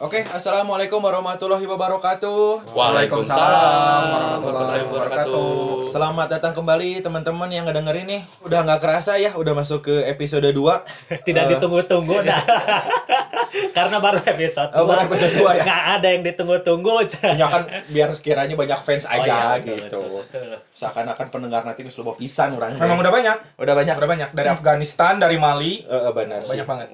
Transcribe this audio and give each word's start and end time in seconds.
Oke, 0.00 0.24
assalamualaikum 0.24 0.96
warahmatullahi 0.96 1.68
wabarakatuh. 1.68 2.72
Waalaikumsalam 2.72 4.40
warahmatullahi 4.40 4.82
wabarakatuh. 4.88 5.84
Selamat 5.84 6.32
datang 6.32 6.56
kembali 6.56 7.04
teman-teman 7.04 7.52
yang 7.52 7.68
ngedengerin 7.68 8.08
nih. 8.08 8.22
Udah 8.40 8.64
nggak 8.64 8.80
kerasa 8.80 9.20
ya, 9.20 9.36
udah 9.36 9.52
masuk 9.52 9.92
ke 9.92 10.08
episode 10.08 10.48
2 10.48 10.56
Tidak 11.28 11.44
ditunggu-tunggu 11.52 12.16
dah. 12.24 12.40
Karena 13.76 14.00
baru 14.00 14.24
episode 14.24 14.70
Oh, 14.72 14.86
baru 14.88 15.04
episode 15.10 15.34
dua 15.36 15.52
ya? 15.58 15.68
Nggak 15.68 15.82
ada 16.00 16.08
yang 16.08 16.22
ditunggu-tunggu. 16.24 16.94
Ya 17.36 17.46
kan 17.50 17.62
biar 17.90 18.08
sekiranya 18.16 18.54
banyak 18.56 18.80
fans 18.80 19.04
Oh, 19.04 19.20
aja 19.20 19.26
iya, 19.26 19.60
betul, 19.60 19.76
gitu. 19.76 20.00
betul, 20.00 20.16
betul. 20.22 20.58
Seakan-akan 20.70 21.26
pendengar 21.28 21.60
nanti 21.66 21.84
nggak 21.84 21.96
lupa 22.00 22.16
pisan 22.16 22.56
orang. 22.56 22.78
Memang 22.78 23.04
udah 23.04 23.12
banyak. 23.12 23.36
udah 23.58 23.74
banyak. 23.76 23.94
Udah 24.00 24.08
banyak 24.08 24.30
dari 24.32 24.48
Afghanistan, 24.48 25.20
dari 25.20 25.36
Mali, 25.36 25.82
Eh, 25.84 25.92
eh, 25.92 26.12
benar 26.14 26.40
sih. 26.40 26.56
banyak 26.56 26.66
banget. 26.66 26.88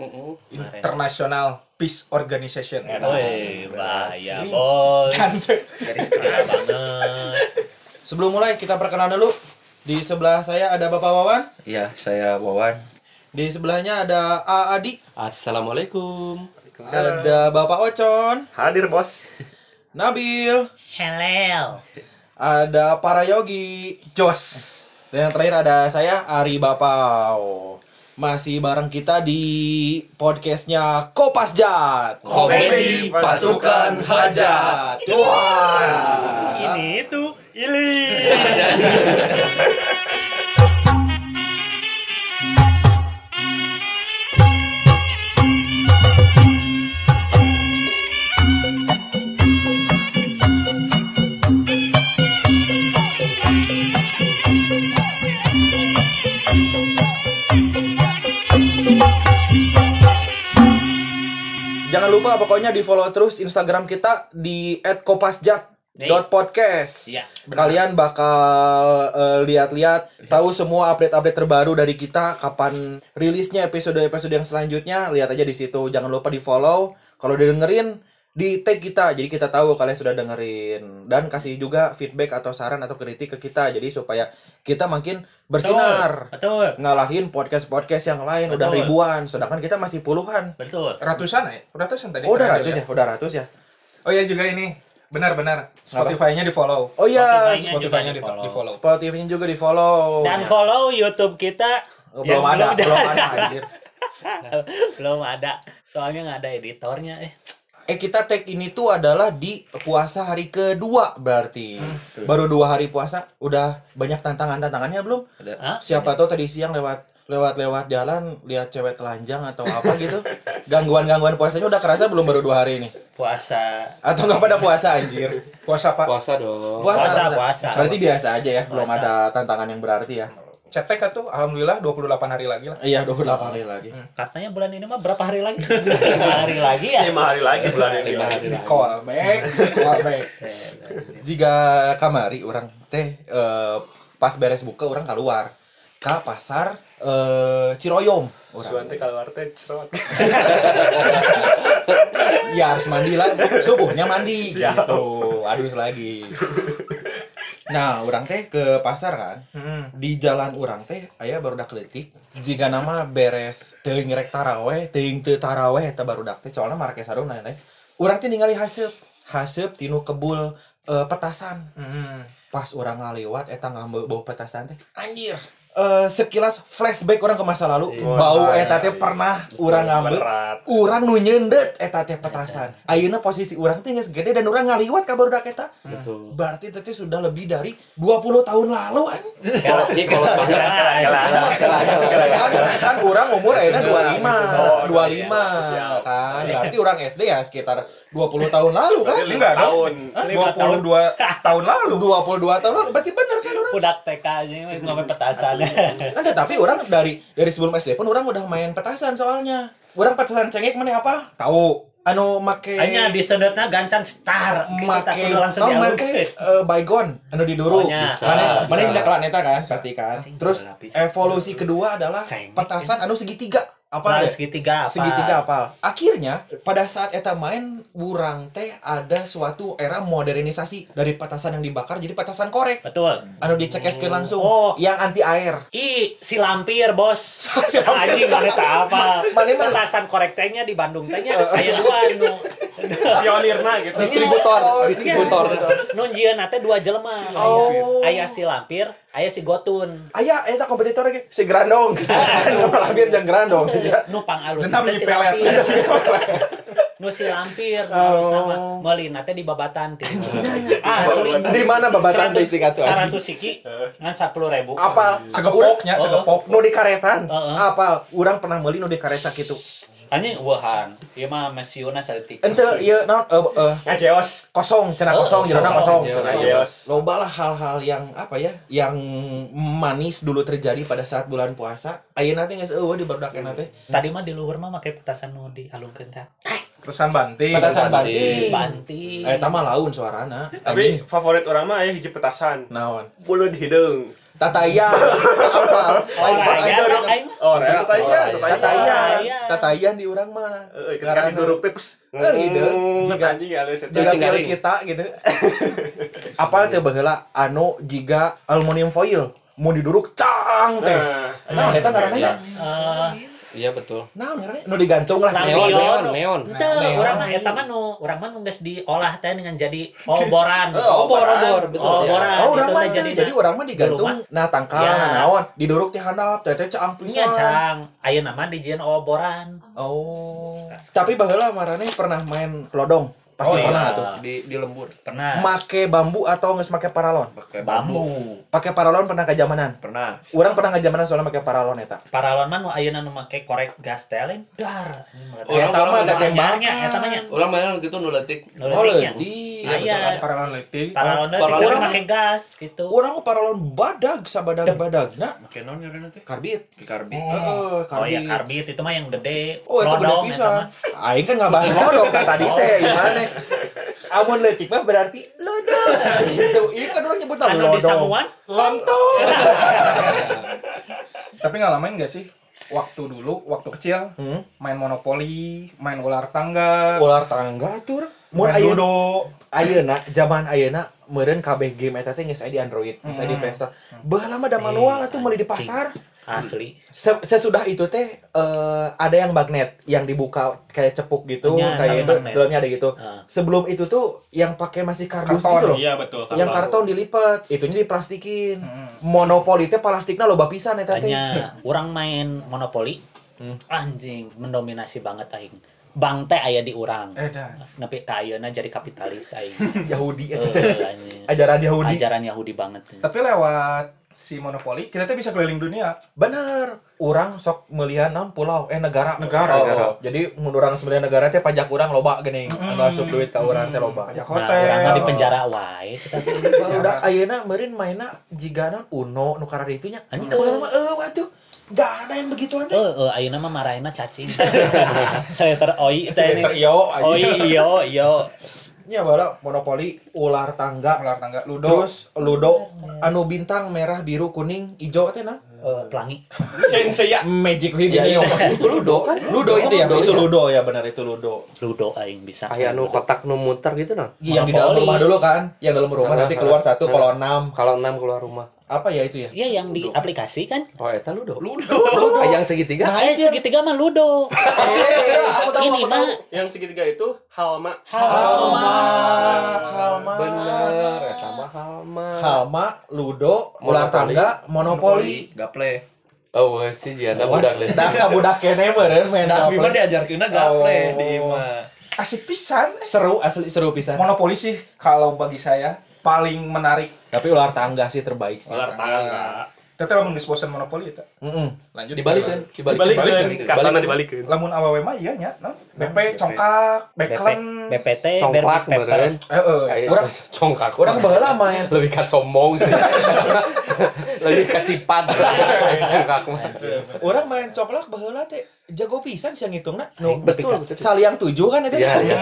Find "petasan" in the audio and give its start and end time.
171.10-171.74, 174.22-174.70, 182.16-182.72, 205.04-205.65, 208.70-209.12, 210.14-210.48, 222.54-223.02, 231.14-231.54, 232.10-232.50, 239.24-240.04, 284.92-285.32, 287.50-287.90, 292.08-292.70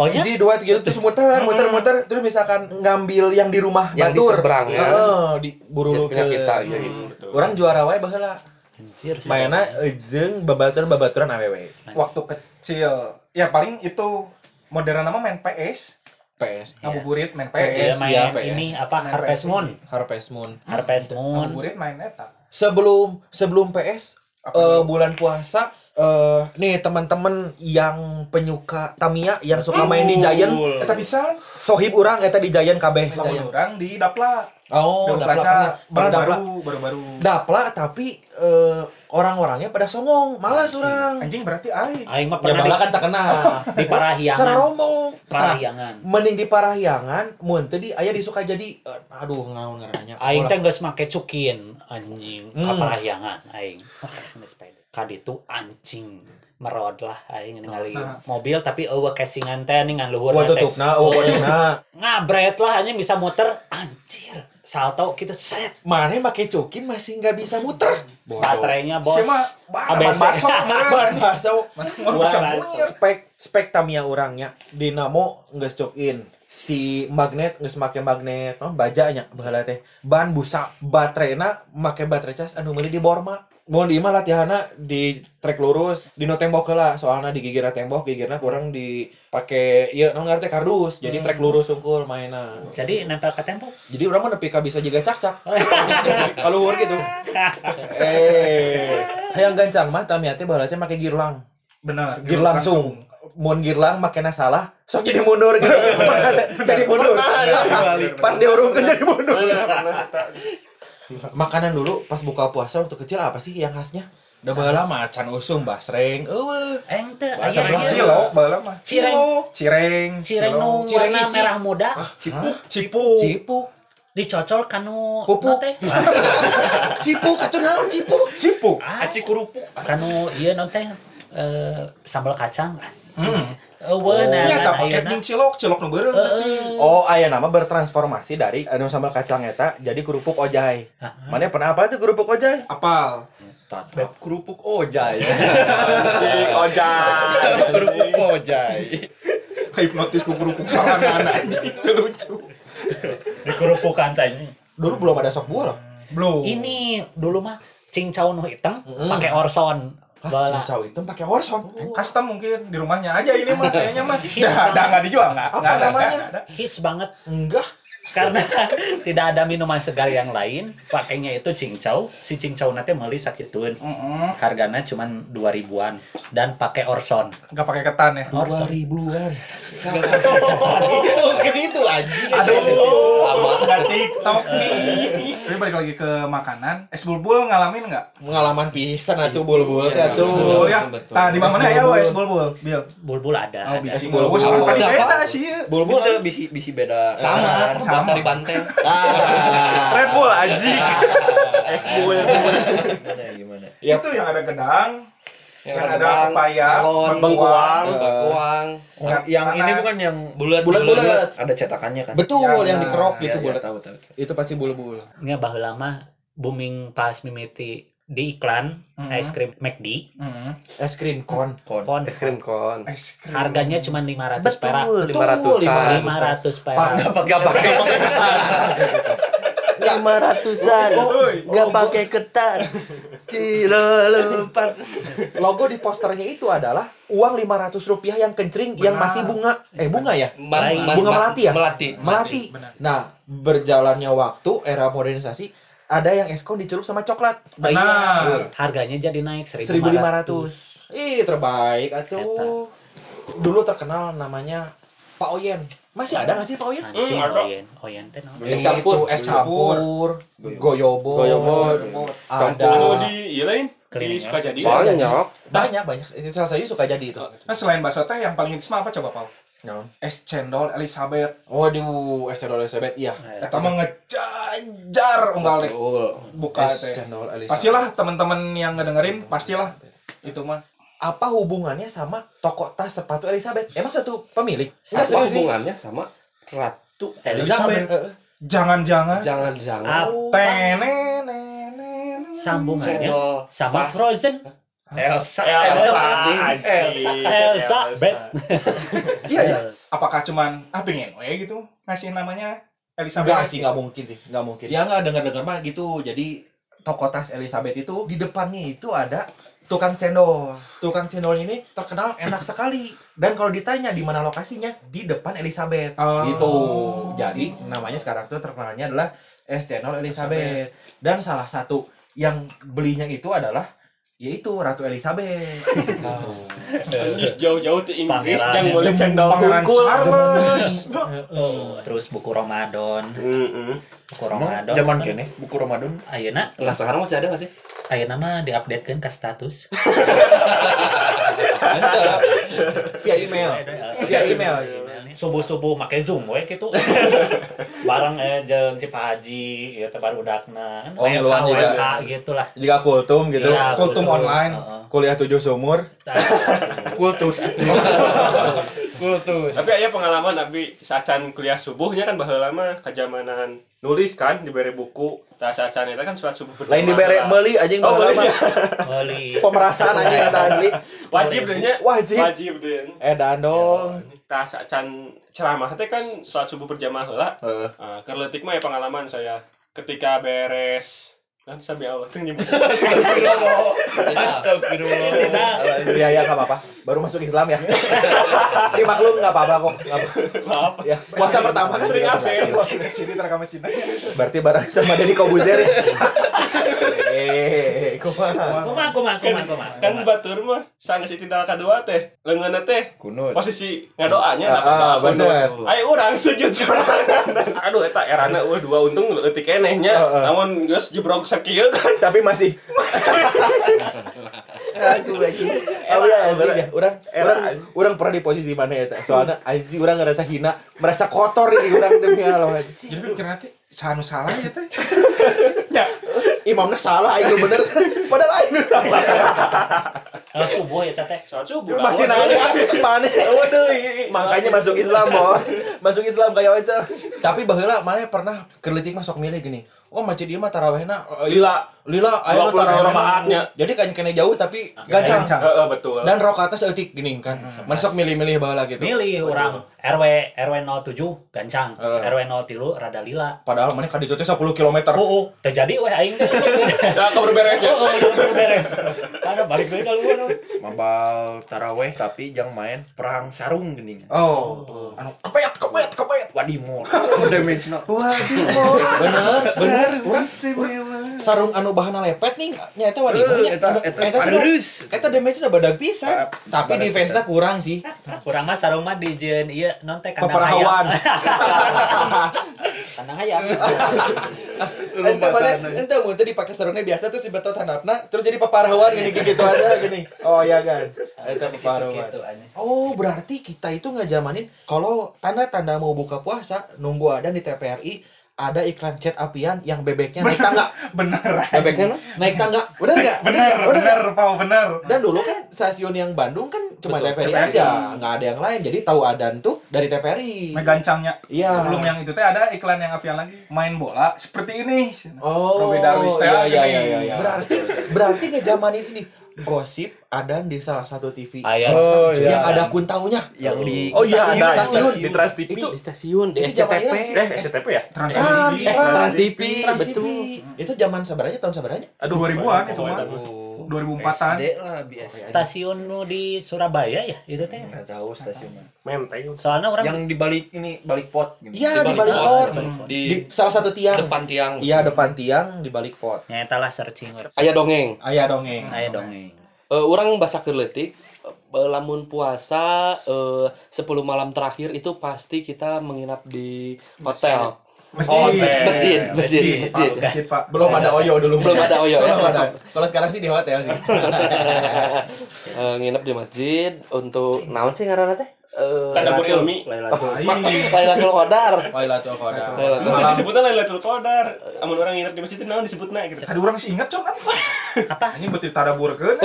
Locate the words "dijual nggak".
165.04-165.50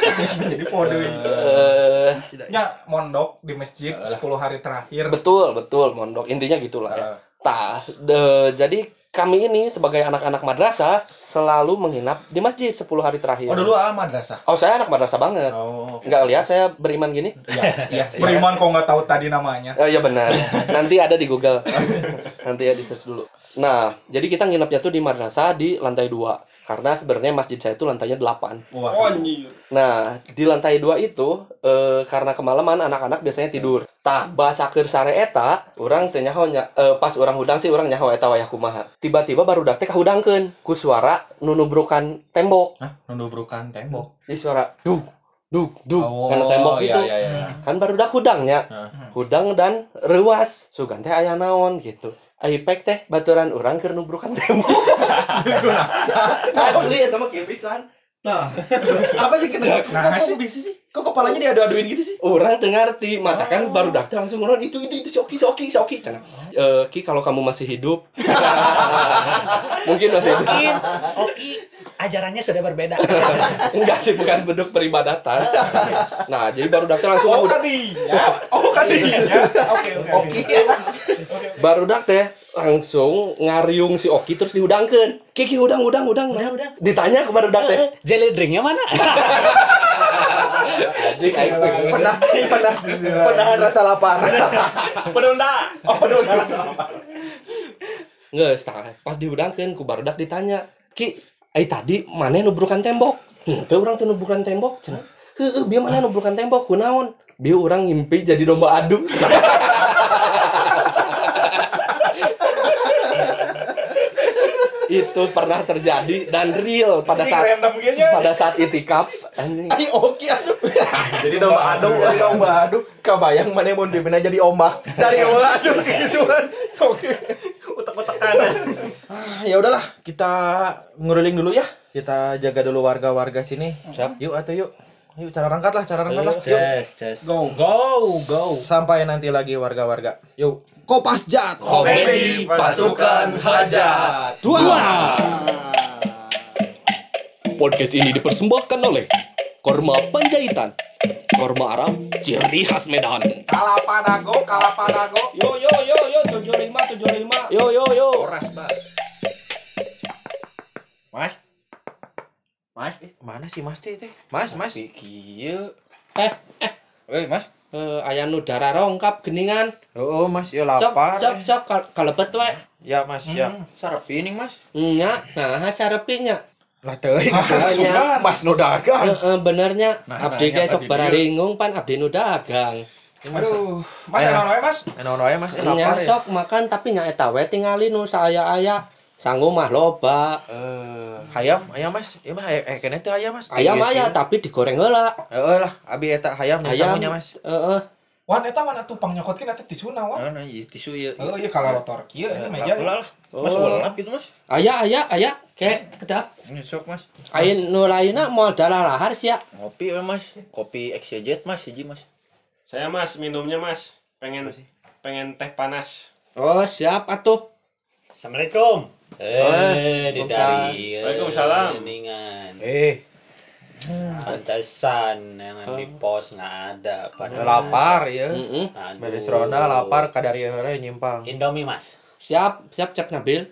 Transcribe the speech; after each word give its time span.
Jadi 0.50 0.64
pode. 0.66 0.98
Eh, 0.98 2.10
Nya 2.46 2.62
mondok 2.86 3.38
di 3.40 3.54
masjid 3.54 3.94
10 3.94 4.18
hari 4.34 4.58
terakhir. 4.58 5.10
betul, 5.10 5.54
betul, 5.54 5.94
mondok. 5.94 6.26
Intinya 6.26 6.58
gitulah 6.58 6.90
ya. 6.90 7.06
Tah, 7.46 7.78
de- 8.02 8.50
jadi 8.58 8.90
kami 9.14 9.48
ini 9.48 9.72
sebagai 9.72 10.02
anak-anak 10.02 10.42
madrasah 10.44 11.06
selalu 11.08 11.78
menginap 11.80 12.20
di 12.28 12.42
masjid 12.42 12.74
10 12.74 12.84
hari 13.00 13.16
terakhir. 13.16 13.48
Oh, 13.48 13.56
dulu 13.56 13.72
ah 13.72 13.94
madrasah. 13.94 14.44
Oh, 14.44 14.58
saya 14.58 14.76
anak 14.76 14.92
madrasah 14.92 15.16
banget. 15.16 15.54
Oh. 15.56 16.04
Nggak 16.04 16.22
lihat 16.28 16.44
saya 16.44 16.74
beriman 16.76 17.14
gini? 17.14 17.32
Iya, 17.48 17.62
iya. 17.88 18.04
sih. 18.12 18.20
Beriman 18.20 18.60
kok 18.60 18.68
nggak 18.68 18.84
tahu 18.84 19.00
tadi 19.08 19.32
namanya. 19.32 19.72
Oh 19.80 19.88
iya 19.88 20.04
benar. 20.04 20.28
Nanti 20.68 21.00
ada 21.00 21.16
di 21.16 21.24
Google. 21.24 21.64
Nanti 22.46 22.62
ya 22.68 22.74
di 22.76 22.84
search 22.84 23.08
dulu. 23.08 23.24
Nah, 23.56 23.88
jadi 24.12 24.28
kita 24.28 24.44
nginepnya 24.44 24.84
tuh 24.84 24.92
di 24.92 25.00
madrasah 25.00 25.56
di 25.56 25.80
lantai 25.80 26.12
2. 26.12 26.45
Karena 26.66 26.98
sebenarnya 26.98 27.30
masjid 27.30 27.62
saya 27.62 27.78
itu 27.78 27.86
lantainya 27.86 28.18
8. 28.18 28.74
Oh. 28.74 28.90
Nah, 29.70 30.18
di 30.26 30.42
lantai 30.42 30.82
2 30.82 30.98
itu 30.98 31.46
eh, 31.62 32.02
karena 32.10 32.34
kemalaman 32.34 32.82
anak-anak 32.90 33.22
biasanya 33.22 33.54
tidur. 33.54 33.86
Tah 34.02 34.26
bahasa 34.26 34.66
keur 34.66 34.90
sare 34.90 35.14
eta, 35.14 35.62
orang 35.78 36.10
teh 36.10 36.26
nyaho 36.26 36.50
nya 36.50 36.74
eh, 36.74 36.98
pas 36.98 37.14
orang 37.14 37.38
hudang 37.38 37.62
sih 37.62 37.70
orang 37.70 37.86
nyaho 37.86 38.10
eta 38.10 38.26
wayah 38.26 38.50
kumaha. 38.50 38.82
Tiba-tiba 38.98 39.46
baru 39.46 39.62
dak 39.62 39.78
teh 39.78 39.86
kahudangkeun 39.86 40.66
ku 40.66 40.74
suara 40.74 41.22
nu 41.46 41.54
nubrukan 41.54 42.26
tembok. 42.34 42.82
Hah, 42.82 42.98
nundubrukan 43.14 43.70
tembok. 43.70 44.18
Di 44.26 44.34
suara 44.34 44.66
duk 44.82 45.06
duk 45.46 45.86
duk 45.86 46.02
Oh, 46.02 46.26
karena 46.26 46.44
tembok 46.50 46.76
iya, 46.82 46.90
itu. 46.90 47.00
iya, 47.06 47.16
iya. 47.22 47.48
Kan 47.62 47.78
baru 47.78 47.94
dak 47.94 48.10
hudangnya. 48.10 48.66
Hudang 49.14 49.54
dan 49.54 49.86
rewas. 50.02 50.66
Sugan 50.74 51.06
teh 51.06 51.14
aya 51.14 51.38
naon 51.38 51.78
gitu. 51.78 52.10
Aipek 52.36 52.84
teh 52.84 52.98
baturan 53.08 53.48
orang 53.48 53.80
keur 53.80 53.96
nubrukan 53.96 54.28
tembok. 54.36 54.68
Asli 56.68 57.08
eta 57.08 57.16
mah 57.16 57.32
pisan. 57.32 57.88
Nah, 58.26 58.50
apa 59.22 59.34
sih 59.38 59.54
kena? 59.54 59.86
Nah, 59.94 60.10
Kok 60.10 60.18
sih. 60.18 60.34
kok 60.34 60.40
bisa 60.42 60.58
sih? 60.58 60.74
Kok 60.90 61.14
kepalanya 61.14 61.38
diadu-aduin 61.38 61.86
gitu 61.86 62.02
sih? 62.02 62.16
Orang 62.18 62.58
teu 62.58 62.74
ngarti, 62.74 63.22
mata 63.22 63.46
kan 63.46 63.70
baru 63.70 63.94
dak 63.94 64.10
teh 64.10 64.18
langsung 64.18 64.42
ngomong 64.42 64.58
itu 64.58 64.82
itu 64.82 64.98
itu 64.98 65.08
si 65.08 65.22
Oki 65.22 65.38
si 65.38 65.46
Oki 65.46 65.64
si 65.70 65.78
Oki 65.78 66.02
cenah. 66.02 66.18
Eh 66.50 66.84
Ki 66.90 67.06
kalau 67.06 67.22
kamu 67.22 67.38
masih 67.40 67.64
hidup. 67.70 68.10
Mungkin 69.88 70.08
masih 70.10 70.34
hidup. 70.34 70.74
Oki 71.22 71.50
ajarannya 72.06 72.42
sudah 72.42 72.62
berbeda. 72.62 72.96
Enggak 73.76 73.98
sih, 74.00 74.14
bukan 74.14 74.46
bentuk 74.46 74.70
peribadatan. 74.70 75.42
Nah, 76.30 76.54
jadi 76.54 76.70
baru 76.70 76.86
dakte 76.86 77.06
langsung 77.10 77.30
Oh 77.34 77.44
udah 77.44 77.58
kadinya. 77.58 78.24
Oh 78.54 78.70
kadinya. 78.72 79.18
Oke 79.76 79.90
oke. 79.98 80.12
Oke. 80.14 80.42
baru 81.60 81.84
dakte 81.84 82.32
langsung 82.56 83.36
ngariung 83.36 84.00
si 84.00 84.08
Oki 84.08 84.38
terus 84.38 84.56
dihudangkeun. 84.56 85.34
Kiki 85.36 85.60
udang 85.60 85.84
udang 85.84 86.08
udang. 86.08 86.32
Udang, 86.32 86.56
udang. 86.56 86.72
Ditanya 86.80 87.26
ke 87.26 87.32
baru 87.34 87.52
dakte. 87.52 88.00
Jelly 88.06 88.32
drinknya 88.32 88.64
mana? 88.64 88.80
Aing 91.16 91.54
Pernah 91.92 92.14
pernah 92.48 92.74
penahan 93.00 93.58
rasa 93.60 93.80
lapar. 93.84 94.18
Penunda. 95.14 95.72
Oh, 95.84 95.96
rasa 96.00 96.56
lapar. 96.64 96.90
Nggak, 98.34 98.52
setengah. 98.58 98.84
Pas 99.00 99.16
dihudangkeun 99.16 99.72
ku 99.72 99.86
barudak 99.86 100.18
ditanya, 100.18 100.66
"Ki, 100.92 101.16
ai 101.56 101.64
tadi 101.64 102.04
mana 102.12 102.44
nubrukan 102.44 102.84
tembok?" 102.84 103.26
Hmm, 103.46 103.62
urang 103.78 103.94
teu 103.94 104.10
nubrukan 104.10 104.42
tembok, 104.42 104.82
cenah. 104.82 104.98
Heeh, 105.38 105.64
bieu 105.70 105.78
mana 105.78 106.02
nubrukan 106.02 106.34
tembok 106.34 106.66
kunaon? 106.66 107.14
Bieu 107.38 107.62
urang 107.62 107.86
ngimpi 107.86 108.26
jadi 108.26 108.42
domba 108.42 108.74
adu. 108.82 109.06
itu 114.86 115.22
pernah 115.34 115.60
terjadi 115.66 116.30
dan 116.30 116.54
real 116.62 117.02
pada 117.02 117.26
Ini 117.26 117.32
saat 117.34 117.46
pada 118.14 118.30
saat 118.32 118.54
itikaf 118.54 119.10
anjing. 119.34 119.66
Oke 119.90 120.30
atuh. 120.30 120.54
Jadi 121.26 121.36
domba 121.42 121.74
adu. 121.74 121.90
Jadi 121.90 122.18
domba 122.22 122.48
adu. 122.66 122.78
Kabayang 123.02 123.50
mana 123.50 123.74
mun 123.74 123.90
dibina 123.90 124.18
jadi 124.22 124.38
ombak. 124.42 124.82
Dari 124.94 125.22
ombak 125.26 125.58
atuh 125.58 125.74
gitu 125.82 126.22
kan. 126.26 126.44
Sok. 126.74 127.02
Utek-utekan. 127.74 128.05
Ya 129.56 129.64
udahlah, 129.64 129.80
kita 130.04 130.32
nguruling 131.00 131.32
dulu 131.32 131.48
ya. 131.48 131.64
Kita 131.88 132.36
jaga 132.36 132.60
dulu 132.60 132.84
warga-warga 132.84 133.40
sini. 133.40 133.72
Siap. 133.72 134.20
Yuk 134.20 134.36
atuh 134.36 134.52
yuk. 134.52 134.68
Yuk 135.16 135.32
cara 135.32 135.48
rangkat 135.48 135.72
lah, 135.72 135.84
cara 135.88 136.04
rangkat 136.04 136.24
lah. 136.28 136.36
Yuk. 136.44 136.44
Yes, 136.44 136.92
yes. 137.00 137.24
Go, 137.24 137.48
go, 137.56 138.04
go. 138.28 138.52
Sampai 138.52 139.08
nanti 139.08 139.32
lagi 139.32 139.56
warga-warga. 139.56 140.20
Yuk. 140.36 140.60
Kopas 140.84 141.24
Jat. 141.24 141.56
Komedi 141.56 142.44
Pasukan 142.44 143.32
Hajat. 143.40 144.44
Dua. 144.44 144.76
Podcast 147.56 147.96
ini 147.96 148.12
dipersembahkan 148.12 148.80
oleh 148.84 149.08
Korma 149.64 150.04
Panjaitan. 150.12 150.76
Korma 151.32 151.80
Arab 151.80 151.96
ciri 152.20 152.60
khas 152.60 152.92
Medan. 152.92 153.24
Kalapanago, 153.48 154.36
Kalapanago. 154.44 155.32
Yo 155.32 155.56
yo 155.56 155.72
yo 155.80 155.96
yo 156.12 156.20
75 156.28 157.00
75. 157.00 157.56
Yo 157.56 157.72
yo 157.72 157.84
yo. 157.96 158.08
Oras, 158.20 158.52
Mas. 161.16 161.32
Mas, 162.76 163.00
eh, 163.00 163.16
mana 163.24 163.48
sih 163.48 163.64
Mas 163.64 163.80
teh? 163.80 163.96
Mas, 164.28 164.52
Mas. 164.52 164.76
Kieu. 164.76 165.72
Eh 166.12 166.28
eh 166.60 166.72
Euy, 167.08 167.24
Mas. 167.24 167.48
eh, 167.72 168.00
aya 168.04 168.28
nu 168.28 168.44
darah 168.44 168.76
rongkap 168.76 169.24
geningan. 169.24 169.72
Oh, 169.96 170.28
Mas, 170.28 170.52
ya 170.52 170.68
Sok 170.68 170.92
lapar. 170.92 171.16
sok 171.16 171.36
sok 171.40 171.62
kal- 171.64 171.88
kalebet 171.96 172.28
we. 172.30 172.48
Ya, 172.84 173.08
Mas, 173.08 173.24
ya. 173.32 173.48
Sarapi 173.72 174.20
nih, 174.20 174.36
Mas. 174.36 174.60
Nya, 174.76 175.08
nah 175.32 175.72
sarepinya. 175.72 176.36
Lah 176.84 177.00
teuing. 177.00 177.32
Nya. 177.80 178.20
Mas 178.20 178.44
nu 178.44 178.52
dagang. 178.52 179.08
Heeh 179.08 179.36
benernya. 179.40 179.96
Nah, 180.04 180.20
abdi 180.20 180.52
nah, 180.52 180.60
ge 180.60 180.68
sok 180.68 180.84
abdi 180.84 180.90
bararingung 180.92 181.56
pan 181.56 181.72
abdi 181.72 181.96
nu 181.96 182.12
dagang. 182.12 182.84
Aduh, 183.26 183.80
Mas 184.06 184.20
Ayo. 184.20 184.36
enak 184.36 184.44
wae 184.46 184.60
Mas. 184.60 184.76
Enaon 185.00 185.18
wae 185.18 185.36
Mas, 185.40 185.56
eh, 185.56 185.64
Nya 185.64 185.72
lapar 185.72 185.96
ya. 185.96 186.04
sok 186.06 186.28
makan 186.28 186.68
tapi 186.68 186.92
nya 186.92 187.08
eta 187.08 187.32
we 187.32 187.40
tingali 187.48 187.88
nu 187.88 188.04
saaya-aya. 188.04 188.84
Sanggup 189.16 189.48
mah 189.50 189.72
loba. 189.72 190.44
Eh, 190.44 191.16
hayam, 191.32 191.64
ayam 191.72 191.88
Mas. 191.88 192.20
Ieu 192.20 192.36
mah 192.36 192.44
eh 192.46 192.76
kene 192.78 193.00
teh 193.00 193.08
ayam 193.08 193.32
Mas. 193.32 193.48
Ayam 193.48 193.74
Iya, 193.74 193.88
aya 193.88 194.04
sih. 194.06 194.12
tapi 194.12 194.34
digoreng 194.38 194.76
heula. 194.76 195.08
Heeh 195.32 195.56
lah, 195.56 195.72
abi 195.88 196.12
eta 196.12 196.36
hayam 196.36 196.60
nya 196.60 196.68
Ayam. 196.68 196.92
samunya 196.92 197.08
Mas. 197.08 197.40
Heeh. 197.40 197.80
Wan 198.26 198.42
eta 198.42 198.60
mana 198.60 198.82
tupang 198.82 199.14
nyokotkeun 199.14 199.48
eta 199.48 199.62
tisuna 199.62 200.04
wan. 200.04 200.20
Nah, 200.20 200.30
nah, 200.36 200.44
ieu 200.44 200.66
tisu 200.66 200.92
ieu. 200.92 201.16
Oh 201.16 201.32
iya 201.32 201.48
kalau 201.48 201.72
rotor 201.72 202.04
kieu 202.04 202.28
ini 202.28 202.50
meja. 202.50 202.76
Ulah 202.76 203.00
lah. 203.00 203.08
Mas 203.32 203.54
Oh. 203.54 203.64
ulap 203.64 203.94
gitu, 203.94 204.12
Mas. 204.12 204.36
Aya 204.46 204.84
aya 204.84 205.08
aya 205.08 205.30
kek 205.54 205.96
kedap. 205.96 206.36
Sok, 206.60 206.84
Mas. 206.84 207.08
Ain 207.32 207.70
nu 207.70 207.88
lainna 207.88 208.28
moal 208.28 208.52
dalalahar 208.52 209.14
sia. 209.14 209.40
Ngopi 209.56 209.96
we, 209.96 210.02
Mas. 210.02 210.36
Kopi 210.50 210.92
XYZ, 210.92 211.40
Mas, 211.42 211.64
hiji, 211.64 211.88
Mas. 211.88 212.04
Saya 212.62 212.90
Mas 212.90 213.16
minumnya 213.16 213.56
Mas. 213.56 213.96
Pengen 214.18 214.50
pengen 215.00 215.38
teh 215.38 215.48
panas. 215.48 216.10
Oh, 216.34 216.60
siap 216.62 217.06
atuh. 217.06 217.48
Assalamualaikum. 218.10 218.90
Eh, 219.16 219.40
Eh, 219.40 220.06
di 220.12 220.20
dari. 220.24 221.00
Waalaikumsalam. 221.00 221.80
Ningan. 221.80 222.52
Eh, 222.60 223.00
Pantesan 224.18 225.38
yang 225.38 225.62
di 225.78 225.86
pos 225.94 226.34
nggak 226.34 226.54
ada. 226.74 227.06
Pada 227.12 227.38
lapar 227.40 228.10
ya. 228.10 228.28
Heeh. 228.28 228.66
Aduh. 228.72 228.98
Beres 228.98 229.28
ronda 229.28 229.64
lapar 229.64 230.10
kadari 230.10 230.48
nyimpang. 230.76 231.22
Indomie 231.22 231.62
mas. 231.62 232.02
Siap, 232.18 232.66
siap 232.68 232.90
cek 232.90 233.14
Nabil. 233.14 233.46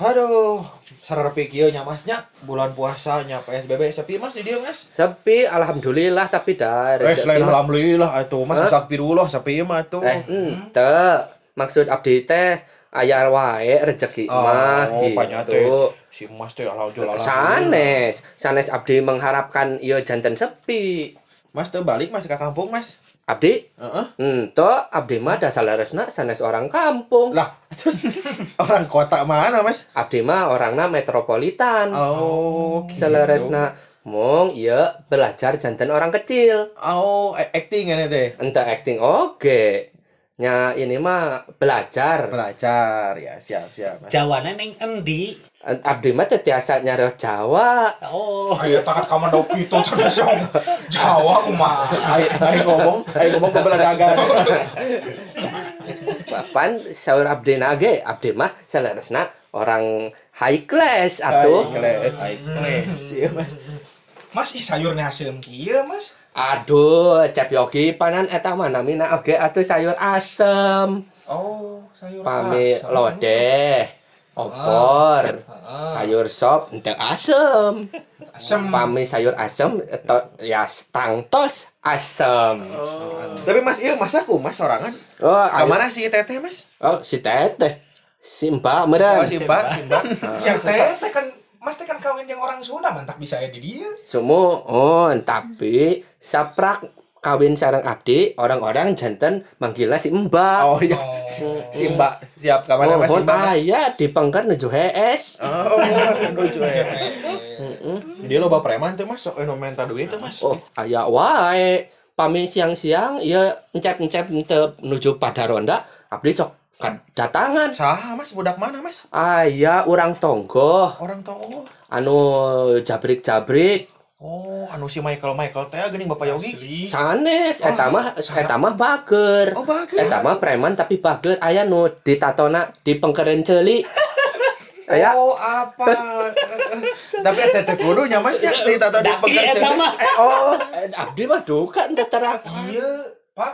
Aduh, 0.00 0.64
sararpi 1.04 1.44
kieu 1.44 1.68
nya 1.68 1.84
Masnya 1.84 2.24
bulan 2.48 2.72
puasanya 2.72 3.36
PSBB 3.44 3.92
sepi 3.92 4.16
Mas 4.16 4.32
di 4.32 4.48
dieu 4.48 4.56
Mas. 4.56 4.88
Sepi 4.88 5.44
alhamdulillah 5.44 6.24
tapi 6.32 6.56
dari 6.56 7.04
Eh 7.04 7.12
selain 7.12 7.44
alhamdulillah 7.44 8.08
atuh 8.16 8.48
Mas 8.48 8.64
Hah? 8.64 8.72
astagfirullah 8.72 9.28
sepi 9.28 9.60
mah 9.60 9.84
tuh. 9.84 10.00
Eh, 10.00 10.24
ente. 10.24 10.96
Maksud 11.52 11.92
abdi 11.92 12.24
teh 12.24 12.64
aya 12.90 13.26
wae 13.26 13.78
rezeki 13.80 14.26
Oh, 14.26 14.42
mah 14.42 14.90
teh. 14.90 15.14
gitu. 15.14 15.94
Si 16.10 16.26
Mas 16.28 16.52
teh 16.52 16.66
alhamdulillah. 16.66 17.14
Sanes, 17.16 18.26
sanes 18.34 18.66
abdi 18.66 18.98
mengharapkan 18.98 19.78
ieu 19.78 19.98
janten 20.00 20.34
sepi. 20.34 21.14
Mas 21.50 21.70
tuh 21.70 21.82
balik 21.82 22.10
Mas 22.10 22.26
ke 22.26 22.34
kampung 22.34 22.70
Mas. 22.70 22.98
Abdi, 23.24 23.62
Heeh. 23.78 24.06
ento 24.18 24.66
abdi 24.90 25.22
mah 25.22 25.38
dasar 25.38 25.62
laresna 25.62 26.10
sanes 26.10 26.42
orang 26.42 26.66
kampung. 26.66 27.30
Lah, 27.30 27.54
terus 27.70 28.02
orang 28.62 28.86
kota 28.86 29.22
mana 29.22 29.62
Mas? 29.62 29.86
Abdi 29.94 30.18
mah 30.20 30.50
orangna 30.50 30.90
metropolitan. 30.90 31.94
Oh, 31.94 32.90
Saleresna 32.90 33.70
mong 34.02 34.50
ieu 34.52 34.82
belajar 35.06 35.54
janten 35.54 35.94
orang 35.94 36.10
kecil. 36.10 36.74
Oh, 36.82 37.38
acting 37.38 37.86
ini 37.88 38.10
teh. 38.10 38.34
Ente 38.34 38.58
acting 38.58 38.98
oke. 38.98 39.94
Nya 40.40 40.72
ini 40.72 40.96
mah 40.96 41.44
belajar. 41.60 42.32
Belajar 42.32 43.12
ya, 43.20 43.36
siap 43.36 43.68
siap 43.68 44.00
Mas. 44.00 44.08
Jawanan 44.08 44.56
yang 44.56 44.72
endi. 44.80 45.36
Abdi 45.60 46.16
mah 46.16 46.24
teu 46.24 46.40
tiasa 46.40 46.80
nyareos 46.80 47.20
Jawa. 47.20 47.92
Oh. 48.08 48.56
Ayo 48.56 48.80
takat 48.80 49.04
kamandau 49.04 49.44
kitu 49.44 49.76
cenah 49.84 50.08
song. 50.08 50.40
Jawa 50.88 51.44
kumaha. 51.44 51.92
Ayo, 52.16 52.28
ayo 52.40 52.60
ngomong, 52.64 52.98
ayo 53.20 53.28
ngomong 53.36 53.52
ke 53.52 53.60
beladagan. 53.60 54.16
Papan 56.24 56.80
saur 56.96 57.28
abdi 57.28 57.60
nage, 57.60 58.00
abdi 58.00 58.32
mah 58.32 58.48
saleresna 58.64 59.28
orang 59.52 60.08
high 60.40 60.64
class 60.64 61.20
atuh. 61.20 61.68
keles, 61.68 62.16
Siap 62.96 63.36
Mas. 63.36 63.60
Mas 64.32 64.56
ih 64.56 64.64
sayurnya 64.64 65.12
asem 65.12 65.36
kieu 65.36 65.84
Mas. 65.84 66.16
Aduh, 66.40 67.20
cep 67.28 67.52
yogi 67.52 67.92
panan 67.92 68.24
eta 68.26 68.56
mah 68.56 68.72
namina 68.72 69.12
oge 69.12 69.36
atuh 69.36 69.60
sayur 69.60 69.92
asem. 69.92 71.04
Oh, 71.28 71.84
sayur 71.92 72.24
Pami 72.24 72.80
asem. 72.80 72.88
lodeh, 72.88 73.84
opor, 74.32 75.24
sayur 75.84 76.24
sop 76.26 76.72
ente 76.72 76.96
asem. 76.96 77.92
Asem. 78.32 78.72
Pami 78.72 79.04
sayur 79.04 79.36
asem 79.36 79.84
to, 79.84 80.16
ya 80.40 80.64
tangtos 80.88 81.68
asem. 81.84 82.56
Tapi 83.44 83.60
Mas, 83.60 83.84
iya 83.84 84.00
Mas 84.00 84.16
aku 84.16 84.40
Mas 84.40 84.56
sorangan. 84.56 84.96
Oh. 85.20 85.44
Ke 85.44 85.64
mana 85.68 85.92
sih 85.92 86.08
Teteh 86.08 86.40
Mas? 86.40 86.72
Oh, 86.80 87.04
si 87.04 87.20
teteh. 87.20 87.84
Si 88.16 88.48
Mbak 88.48 88.80
Oh, 88.80 88.88
meureun. 88.88 89.24
si 89.24 89.36
Mbak, 89.36 89.64
si 89.70 89.80
Mbak. 89.84 90.02
Yang 90.40 90.58
teh 90.64 90.76
teh 91.04 91.10
kan 91.12 91.24
Mas 91.60 91.76
teh 91.76 91.84
kan 91.84 92.00
kawin 92.00 92.24
yang 92.24 92.39
orang 92.50 92.62
Sunda 92.66 92.90
mantak 92.90 93.16
bisa 93.22 93.38
ya 93.38 93.46
di 93.46 93.62
dia. 93.62 93.86
Sumu, 94.02 94.66
oh, 94.66 95.06
tapi 95.22 96.02
saprak 96.18 96.82
kawin 97.20 97.54
sarang 97.54 97.84
abdi, 97.84 98.32
orang-orang 98.40 98.96
janten 98.96 99.44
manggilnya 99.60 100.00
si 100.00 100.10
Mbak. 100.10 100.60
Oh 100.66 100.80
iya. 100.82 100.98
Si 101.70 101.84
Mbak 101.94 102.26
siap 102.26 102.66
ke 102.66 102.74
mana 102.74 102.96
Mas? 102.98 103.12
Si 103.12 103.20
Mbak? 103.22 103.38
aya 103.54 103.80
di 103.94 104.06
pengker 104.10 104.48
nuju 104.48 104.66
HS. 104.66 105.44
Oh, 105.44 105.78
lucu 106.34 106.60
ya. 106.64 106.84
Dia 108.28 108.38
loba 108.40 108.64
preman 108.64 108.96
tuh 108.96 109.06
Mas, 109.06 109.20
sok 109.22 109.38
eno 109.44 109.54
minta 109.54 109.84
duit 109.84 110.08
tuh 110.08 110.18
Mas. 110.18 110.40
Oh, 110.42 110.56
aya 110.74 111.06
wae. 111.06 111.86
Pami 112.16 112.44
siang-siang 112.44 113.22
ieu 113.24 113.40
encep-encep 113.72 114.28
teu 114.44 114.76
nuju 114.84 115.16
pada 115.16 115.48
ronda, 115.48 115.88
abdi 116.12 116.36
sok 116.36 116.52
datangan. 117.12 117.72
Saha 117.72 118.16
Mas, 118.16 118.32
budak 118.32 118.56
mana 118.56 118.80
Mas? 118.80 119.08
Aya 119.12 119.84
urang 119.84 120.16
tonggo 120.16 120.88
Orang 121.00 121.20
tahu. 121.20 121.79
Anu 121.90 122.18
jabrik-jabrik 122.80 123.90
Oh, 124.20 124.68
anu 124.68 124.84
si 124.84 125.00
Michael 125.00 125.32
Michael 125.32 125.72
teh 125.72 125.80
geuning 125.80 126.04
Bapak 126.04 126.28
Yogi. 126.28 126.84
Sanes 126.84 127.64
eta 127.64 127.88
mah 127.88 128.12
eta 128.12 128.60
mah 128.60 128.76
bager. 128.76 129.56
Oh, 129.56 129.64
bager. 129.64 129.96
Eta 129.96 130.20
mah 130.20 130.36
preman 130.36 130.76
tapi 130.76 131.00
bager 131.00 131.40
aya 131.40 131.64
nu 131.64 131.88
ditatona 131.88 132.68
di 132.84 133.00
pengkeren 133.00 133.40
ceuli. 133.40 133.80
Aya 134.92 135.14
Oh, 135.16 135.38
apa? 135.38 135.86
Tapi 137.22 137.40
saya 137.48 137.62
teh 137.62 137.78
Mas 138.20 138.36
nya 138.42 138.50
di 138.52 138.74
tato 138.76 138.98
di 139.00 139.08
Daki 139.08 139.22
pekerja. 139.22 139.56
eta 139.56 139.70
mah. 139.72 139.92
oh 140.20 140.52
eh, 140.52 140.90
abdi 140.92 141.24
mah 141.24 141.40
duka 141.40 141.86
ente 141.88 142.04
terang 142.10 142.42
Iya. 142.68 142.90
Pak, 143.32 143.52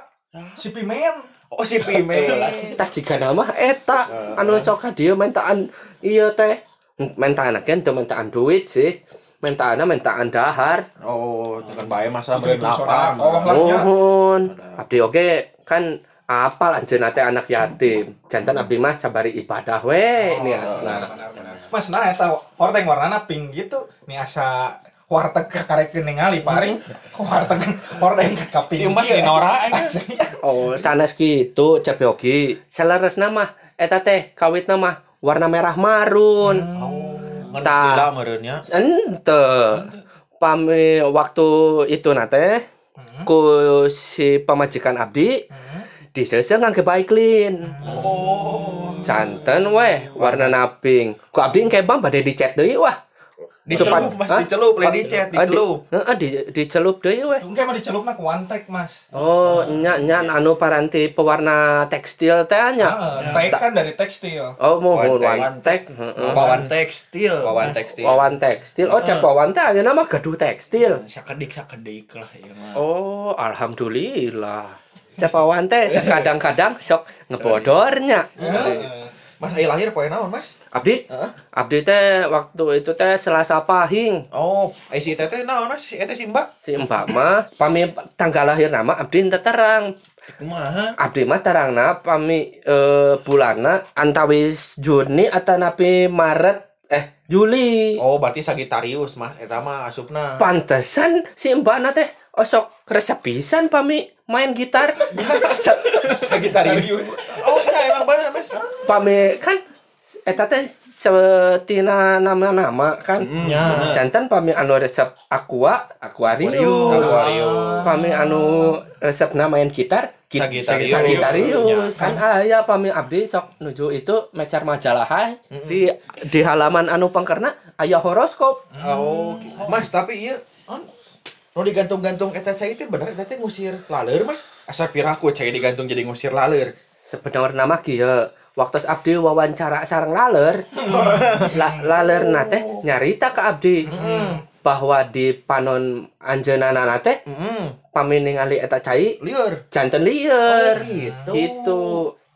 si 0.57 0.73
Pimen. 0.75 1.37
Oh 1.47 1.63
si 1.63 1.79
Pime. 1.79 2.27
tas 2.75 2.91
jika 2.91 3.21
nama 3.23 3.47
eta 3.55 4.35
anu 4.35 4.59
sok 4.59 4.83
ka 4.83 4.91
dia 4.91 5.15
mentaan 5.15 5.71
iya 6.03 6.35
teh 6.35 6.59
mentaan 6.97 7.61
kan 7.61 7.79
tuh 7.85 7.93
mentaan 7.93 8.33
duit 8.33 8.69
sih. 8.69 9.05
Mentaan 9.45 9.85
mentaan 9.85 10.33
dahar. 10.33 10.89
Oh, 11.05 11.61
dengan 11.61 11.87
bae 11.93 12.09
masa 12.09 12.41
sodakoh 12.41 13.45
lah 13.45 13.55
nya. 13.55 13.79
mohon. 13.85 14.43
Abdi 14.81 14.97
oke 15.05 15.29
kan 15.69 16.01
apal 16.25 16.73
anjeun 16.73 17.05
teh 17.13 17.21
anak 17.21 17.47
yatim. 17.53 18.17
Jantan 18.27 18.57
abdi 18.57 18.81
mah 18.81 18.97
sabari 18.97 19.37
ibadah 19.37 19.85
we. 19.85 20.41
Niat 20.41 20.83
nah. 20.83 21.01
Mas 21.69 21.93
nah 21.93 22.09
eta 22.09 22.33
ordeng 22.57 22.89
warnana 22.89 23.29
pink 23.29 23.53
gitu. 23.53 23.85
Nih 24.09 24.17
asa 24.17 24.81
warteg 25.07 25.53
karekeun 25.53 26.09
ningali 26.09 26.41
pari. 26.41 26.81
Warteg 27.21 27.61
ordeng 28.07 28.33
ka 28.49 28.65
pink. 28.67 28.81
Si 28.81 28.89
Mas 28.89 29.07
ieu. 29.13 29.21
di 29.21 29.23
Nora, 29.23 29.69
oh 30.41 30.75
sanes 30.81 31.13
gitu 31.13 31.85
cep 31.85 32.01
yogi 32.01 32.57
seleres 32.73 33.21
nama 33.21 33.53
eta 33.77 34.01
teh 34.01 34.33
kawit 34.33 34.65
nama 34.65 35.06
warna 35.21 35.47
merah 35.49 35.77
marun. 35.77 36.57
Ngan 37.53 37.63
Tah. 37.63 37.85
istilah 37.95 38.11
meureunnya. 38.13 38.57
ente. 38.75 39.47
Pami 40.37 41.01
waktu 41.01 41.49
itu 41.89 42.13
nate 42.13 42.61
ku 43.25 43.41
si 43.89 44.37
pemajikan 44.37 45.01
abdi 45.01 45.41
disese 46.13 46.61
ngangge 46.61 46.85
baiklin 46.85 47.65
Oh. 47.89 48.93
janten 49.01 49.65
weh 49.73 50.13
warna 50.13 50.53
naping. 50.53 51.17
Ku 51.33 51.41
abdi 51.41 51.65
engke 51.65 51.81
bang 51.81 52.05
badai 52.05 52.21
dicet 52.21 52.53
deui 52.53 52.77
wah 52.77 53.06
Dicelup, 53.67 54.15
Mas, 54.15 54.31
Hah? 54.31 54.39
dicelup, 54.41 54.79
lain 54.79 54.95
dicet, 54.95 55.27
Ah, 55.27 55.27
di- 55.27 55.39
dicelup. 55.43 55.79
Heeh, 55.91 56.15
di, 56.15 56.29
dicelup 56.55 56.97
deui 57.03 57.19
weh 57.21 57.41
Engke 57.43 57.67
mah 57.67 57.75
dicelupna 57.75 58.15
ku 58.15 58.23
wantek, 58.23 58.71
Mas. 58.71 59.11
oh 59.11 59.67
nya 59.67 59.99
nya 59.99 60.23
anu 60.23 60.55
paranti 60.55 61.11
pewarna 61.11 61.83
tekstil 61.87 62.47
teh 62.47 62.57
nya 62.73 62.95
tek 63.35 63.51
kan 63.51 63.75
dari 63.75 63.93
tekstil. 63.93 64.55
oh 64.57 64.79
wantek 64.79 65.83
heeh. 65.91 66.31
Wawan 66.31 66.71
tekstil. 66.71 67.43
Wawan 67.43 67.75
tekstil. 67.75 68.07
wawan 68.07 68.35
tekstil 68.39 68.87
oh 68.87 69.03
cep 69.03 69.19
wawan 69.19 69.51
teh 69.51 69.61
ayeuna 69.61 69.91
mah 69.91 70.07
gaduh 70.07 70.39
tekstil 70.39 71.03
Sakedik 71.05 71.51
sakedik 71.51 72.07
lah 72.15 72.31
ya 72.33 72.55
mah. 72.55 72.79
Oh, 72.79 73.35
alhamdulillah. 73.35 74.79
Cepawan 75.17 75.67
teh 75.67 75.89
kadang-kadang 76.13 76.79
sok 76.79 77.03
ngebodornya. 77.27 78.31
Mas 79.37 79.53
aya 79.53 79.69
lahir 79.69 79.93
poe 79.93 80.09
naon, 80.09 80.33
Mas? 80.33 80.57
Abdi, 80.73 81.05
Heeh. 81.05 81.31
abdi 81.53 81.85
teh 81.85 82.25
waktu 82.25 82.81
itu 82.81 82.97
teh 82.97 83.21
Selasa 83.21 83.61
Pahing. 83.69 84.33
Oh, 84.33 84.73
ai 84.89 85.01
si 85.05 85.13
teteh 85.13 85.45
naon, 85.45 85.69
Mas? 85.69 85.85
Si 85.85 86.01
eta 86.01 86.17
si 86.17 86.25
Mbak. 86.25 86.47
Si 86.65 86.73
Mbak 86.73 87.05
mah 87.13 87.45
pami 87.61 87.93
tanggal 88.17 88.49
lahir 88.49 88.73
nama 88.73 88.97
abdi 88.97 89.29
teu 89.29 89.41
terang. 89.45 89.93
Kumaha? 90.41 90.99
Abdi 90.99 91.23
mah 91.23 91.39
terangna 91.45 92.01
pami 92.03 92.59
eh, 92.65 93.15
bulanna 93.23 93.87
antawis 93.95 94.75
Juni 94.81 95.31
atau 95.31 95.55
napi 95.55 96.09
Maret 96.09 96.89
eh 96.91 97.05
Juli. 97.27 97.99
Oh, 97.99 98.23
berarti 98.23 98.39
Sagittarius, 98.43 99.19
Mas. 99.19 99.35
Eta 99.43 99.59
mah 99.59 99.91
asupna. 99.91 100.39
Pantesan 100.39 101.27
si 101.35 101.51
Mbak 101.55 101.95
teh 101.95 102.09
osok 102.37 102.69
resep 102.87 103.19
pisan 103.21 103.67
pami 103.67 103.99
main 104.27 104.53
gitar. 104.53 104.93
Sagittarius. 106.15 107.09
Oh, 107.43 107.59
iya 107.59 107.93
emang 107.93 108.05
bener, 108.07 108.29
Mas. 108.31 108.51
pame 108.85 109.19
kan 109.39 109.59
eta 110.23 110.47
teh 110.47 110.63
setina 110.67 112.17
nama-nama 112.17 112.95
kan 112.97 113.27
Ya. 113.45 113.91
jantan 113.91 114.27
pame 114.27 114.53
anu 114.53 114.77
resep 114.77 115.11
aqua 115.27 115.91
aquarium 115.99 116.95
Aquarium. 116.95 117.83
pame 117.83 118.11
anu 118.11 118.43
resep 118.97 119.35
main 119.35 119.67
gitar 119.67 120.15
git- 120.27 120.47
Sagittarius. 120.63 120.95
Sagittarius. 120.95 121.95
kan 121.97 122.15
aya 122.15 122.63
pame 122.63 122.89
abdi 122.89 123.27
sok 123.27 123.59
nuju 123.59 123.91
itu 123.93 124.15
mecer 124.33 124.63
majalah 124.63 125.07
hai. 125.07 125.39
di 125.67 125.91
di 126.25 126.41
halaman 126.41 126.87
anu 126.87 127.11
pangkerna 127.11 127.51
aya 127.75 127.99
horoskop 127.99 128.63
Oh, 128.87 129.35
Mas, 129.67 129.91
tapi 129.91 130.23
iya 130.23 130.39
on 130.67 130.87
No 131.57 131.65
digantung-gantung 131.65 132.31
eta 132.31 132.53
cai 132.53 132.77
itu 132.77 132.85
bener 132.87 133.11
eta 133.11 133.25
teh 133.25 133.35
ngusir 133.35 133.81
laler, 133.89 134.23
Mas. 134.23 134.45
Asa 134.65 134.87
piraku 134.87 135.33
cai 135.33 135.49
digantung 135.49 135.89
jadi 135.89 136.05
ngusir 136.05 136.31
laler. 136.31 136.77
sebenarnya 136.99 137.63
nama 137.63 137.79
kieu 137.79 138.03
waktu 138.53 138.83
abdi 138.85 139.15
wawancara 139.15 139.87
sarang 139.87 140.11
laler 140.11 140.67
la, 141.61 141.69
laler 141.81 142.27
nate 142.27 142.83
nyarita 142.83 143.31
ke 143.31 143.41
abdi 143.41 143.77
bahwa 144.59 145.07
di 145.07 145.31
panon 145.31 146.03
anjeunana 146.19 146.83
nate 146.83 147.23
Heeh. 147.23 147.79
pami 147.89 148.19
ningali 148.19 148.59
eta 148.59 148.83
cai 148.83 149.23
Liur. 149.23 149.71
janten 149.71 150.03
lieur 150.03 150.83
Oh, 150.83 150.91
gitu. 150.91 151.31
gitu 151.31 151.83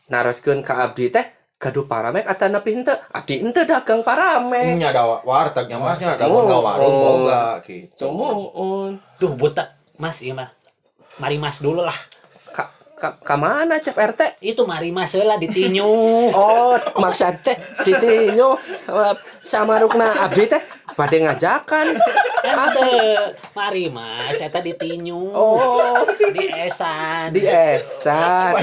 naroskeun 0.07 0.63
ka 0.63 0.87
abdi 0.87 1.11
teh 1.11 1.27
gaduh 1.61 1.85
paramek 1.85 2.25
atau 2.25 2.49
nepi 2.49 2.73
henteu 2.73 2.97
abdi 3.13 3.37
henteu 3.37 3.61
dagang 3.63 4.01
paramek 4.01 4.75
Nya 4.75 4.89
ada 4.89 5.05
wa- 5.05 5.21
wartegnya 5.21 5.77
Masnya 5.77 6.17
ada 6.17 6.25
Oh, 6.25 6.41
boga 6.41 6.57
warung 6.57 6.89
oh. 6.89 7.01
boga 7.21 7.61
gitu. 7.61 8.09
Cumuun. 8.09 8.97
Duh 9.15 9.37
buta 9.37 9.69
Mas 9.95 10.25
iya 10.25 10.33
mah. 10.33 10.49
Mari 11.21 11.37
Mas 11.37 11.61
dulu 11.61 11.85
lah. 11.85 11.93
Ka, 13.01 13.17
ka, 13.17 13.33
mana 13.33 13.81
cep 13.81 13.97
RT 13.97 14.37
Itu 14.45 14.69
mari 14.69 14.93
Mas 14.93 15.17
lah 15.17 15.41
ditinyu. 15.41 15.89
Oh, 16.37 16.77
maksud 17.01 17.41
teh 17.41 17.57
ditinyu 17.81 18.53
eh, 18.87 19.13
sama 19.41 19.81
rukna 19.81 20.05
abdi 20.21 20.45
teh 20.45 20.61
bade 20.93 21.17
ngajakan. 21.17 21.87
Ente, 22.41 22.93
mari 23.51 23.89
Mas, 23.89 24.37
eta 24.37 24.61
ditinyu. 24.61 25.17
Oh, 25.33 26.05
Di 26.29 26.45
esan. 26.51 27.33
di 27.33 27.41
esan. 27.41 28.53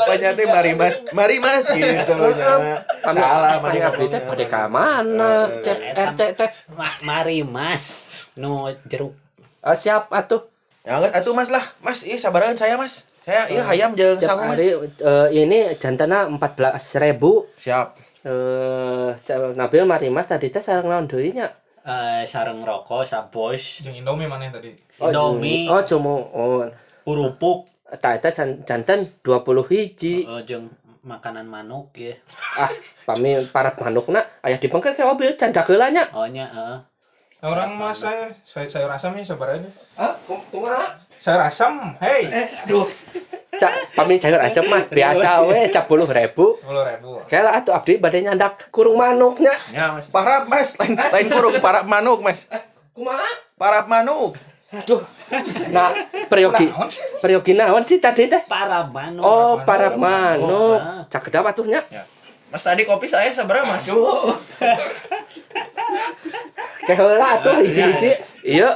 Banyak 0.00 0.32
teh 0.32 0.46
mari 0.46 0.72
Mas, 0.72 0.96
mari 1.12 1.36
Mas 1.36 1.68
gitu 1.68 2.12
nya. 2.32 2.80
Kami 3.02 3.20
Salah 3.20 3.60
kami 3.60 3.78
abdi 3.78 4.06
teh 4.08 4.20
bade 4.24 4.44
ka 4.48 4.66
mana 4.66 5.52
cep 5.60 5.76
RT 5.92 6.20
teh. 6.32 6.50
Ma- 6.72 6.98
mari 7.04 7.44
Mas. 7.44 8.08
Nu 8.40 8.72
jeruk. 8.88 9.12
Eh, 9.60 9.76
siap 9.76 10.08
atuh. 10.08 10.48
Ya 10.82 10.96
enggak 10.98 11.12
atuh 11.14 11.36
Mas 11.36 11.52
lah. 11.52 11.62
Mas, 11.78 12.02
iya 12.02 12.16
sabaran 12.16 12.56
saya 12.56 12.74
Mas. 12.74 13.11
Saya 13.22 13.42
iya 13.48 13.62
hayam 13.62 13.94
jeung 13.94 14.18
Cep 14.18 14.28
sangu 14.28 14.42
Mas. 14.44 14.58
hari 14.58 14.68
eh, 14.98 15.26
ini 15.38 15.58
jantana 15.76 16.26
14.000 16.26 17.22
Siap. 17.56 17.86
eh 18.24 19.10
Cep 19.16 19.54
Nabil 19.54 19.82
mari 19.84 20.08
Mas 20.08 20.26
tadi 20.26 20.48
teh 20.48 20.58
sareng 20.58 20.86
naon 20.86 21.06
deui 21.06 21.30
nya? 21.30 21.46
Eh 21.82 22.22
sareng 22.22 22.62
rokok, 22.62 23.02
sabos, 23.02 23.82
Jeung 23.82 23.94
Indomie 23.96 24.26
mana 24.26 24.46
tadi? 24.48 24.70
Indomie, 24.98 25.66
Oh, 25.66 25.82
cuma 25.82 26.14
oh, 26.14 26.62
kerupuk, 27.02 27.66
tak 27.98 28.18
eta 28.18 28.30
jan- 28.30 28.62
jantan 28.62 29.06
20 29.20 29.66
hiji. 29.66 30.22
eh, 30.22 30.42
jeung 30.42 30.70
makanan 31.02 31.42
manuk 31.44 31.90
ya. 31.94 32.14
Ah, 32.54 32.70
pami 33.02 33.34
para 33.50 33.74
manukna 33.76 34.22
aya 34.38 34.54
dipengker 34.54 34.94
ke 34.94 35.02
mobil 35.02 35.34
canda 35.34 35.58
heula 35.60 35.90
nya. 35.90 36.06
Oh 36.10 36.22
nya 36.24 36.46
heeh. 36.46 36.78
Nah, 36.78 36.78
orang 37.42 37.74
mas 37.74 37.98
saya, 37.98 38.30
saya 38.46 38.70
sayur 38.70 38.90
asam 38.90 39.18
ya 39.18 39.26
sabarannya. 39.26 39.70
Ah, 39.98 40.14
kumaha? 40.26 40.94
Sayur 41.10 41.42
asam, 41.42 41.98
hey, 41.98 42.30
Aduh. 42.62 42.86
Cak, 43.52 43.92
pami 43.92 44.16
sayur 44.16 44.40
asap 44.40 44.64
mah 44.64 44.80
biasa 44.88 45.44
we 45.44 45.68
10.000. 45.68 45.76
sepuluh 45.76 46.08
ribu. 46.08 46.56
Kela 47.28 47.60
atuh 47.60 47.76
abdi 47.76 48.00
bade 48.00 48.24
nyandak 48.24 48.72
kurung 48.72 48.96
manuknya. 48.96 49.52
Ya 49.74 49.92
Mas. 49.92 50.08
Parap 50.08 50.48
Mas, 50.48 50.78
lain 50.80 50.96
lain 50.96 51.26
kurung 51.28 51.60
parap 51.60 51.84
manuk 51.84 52.24
Mas. 52.24 52.48
Kumaha? 52.96 53.28
Parap 53.60 53.86
manuk. 53.92 54.38
Aduh. 54.72 55.04
Nah, 55.68 55.92
peryogi. 56.32 56.72
Peryogi 57.20 57.52
naon 57.52 57.84
sih 57.84 58.00
tadi 58.00 58.24
teh? 58.24 58.40
Para 58.48 58.88
manuk. 58.88 59.20
Oh, 59.20 59.60
para 59.68 59.92
manuk. 60.00 60.80
Cak 61.12 61.28
kedap 61.28 61.44
atuhnya. 61.44 61.84
Mas 62.48 62.64
tadi 62.64 62.88
kopi 62.88 63.04
saya 63.04 63.28
seberapa 63.28 63.68
Mas? 63.68 63.84
Keheula 66.82 67.38
atuh 67.38 67.62
hiji-hiji. 67.62 68.10
Iya. 68.42 68.74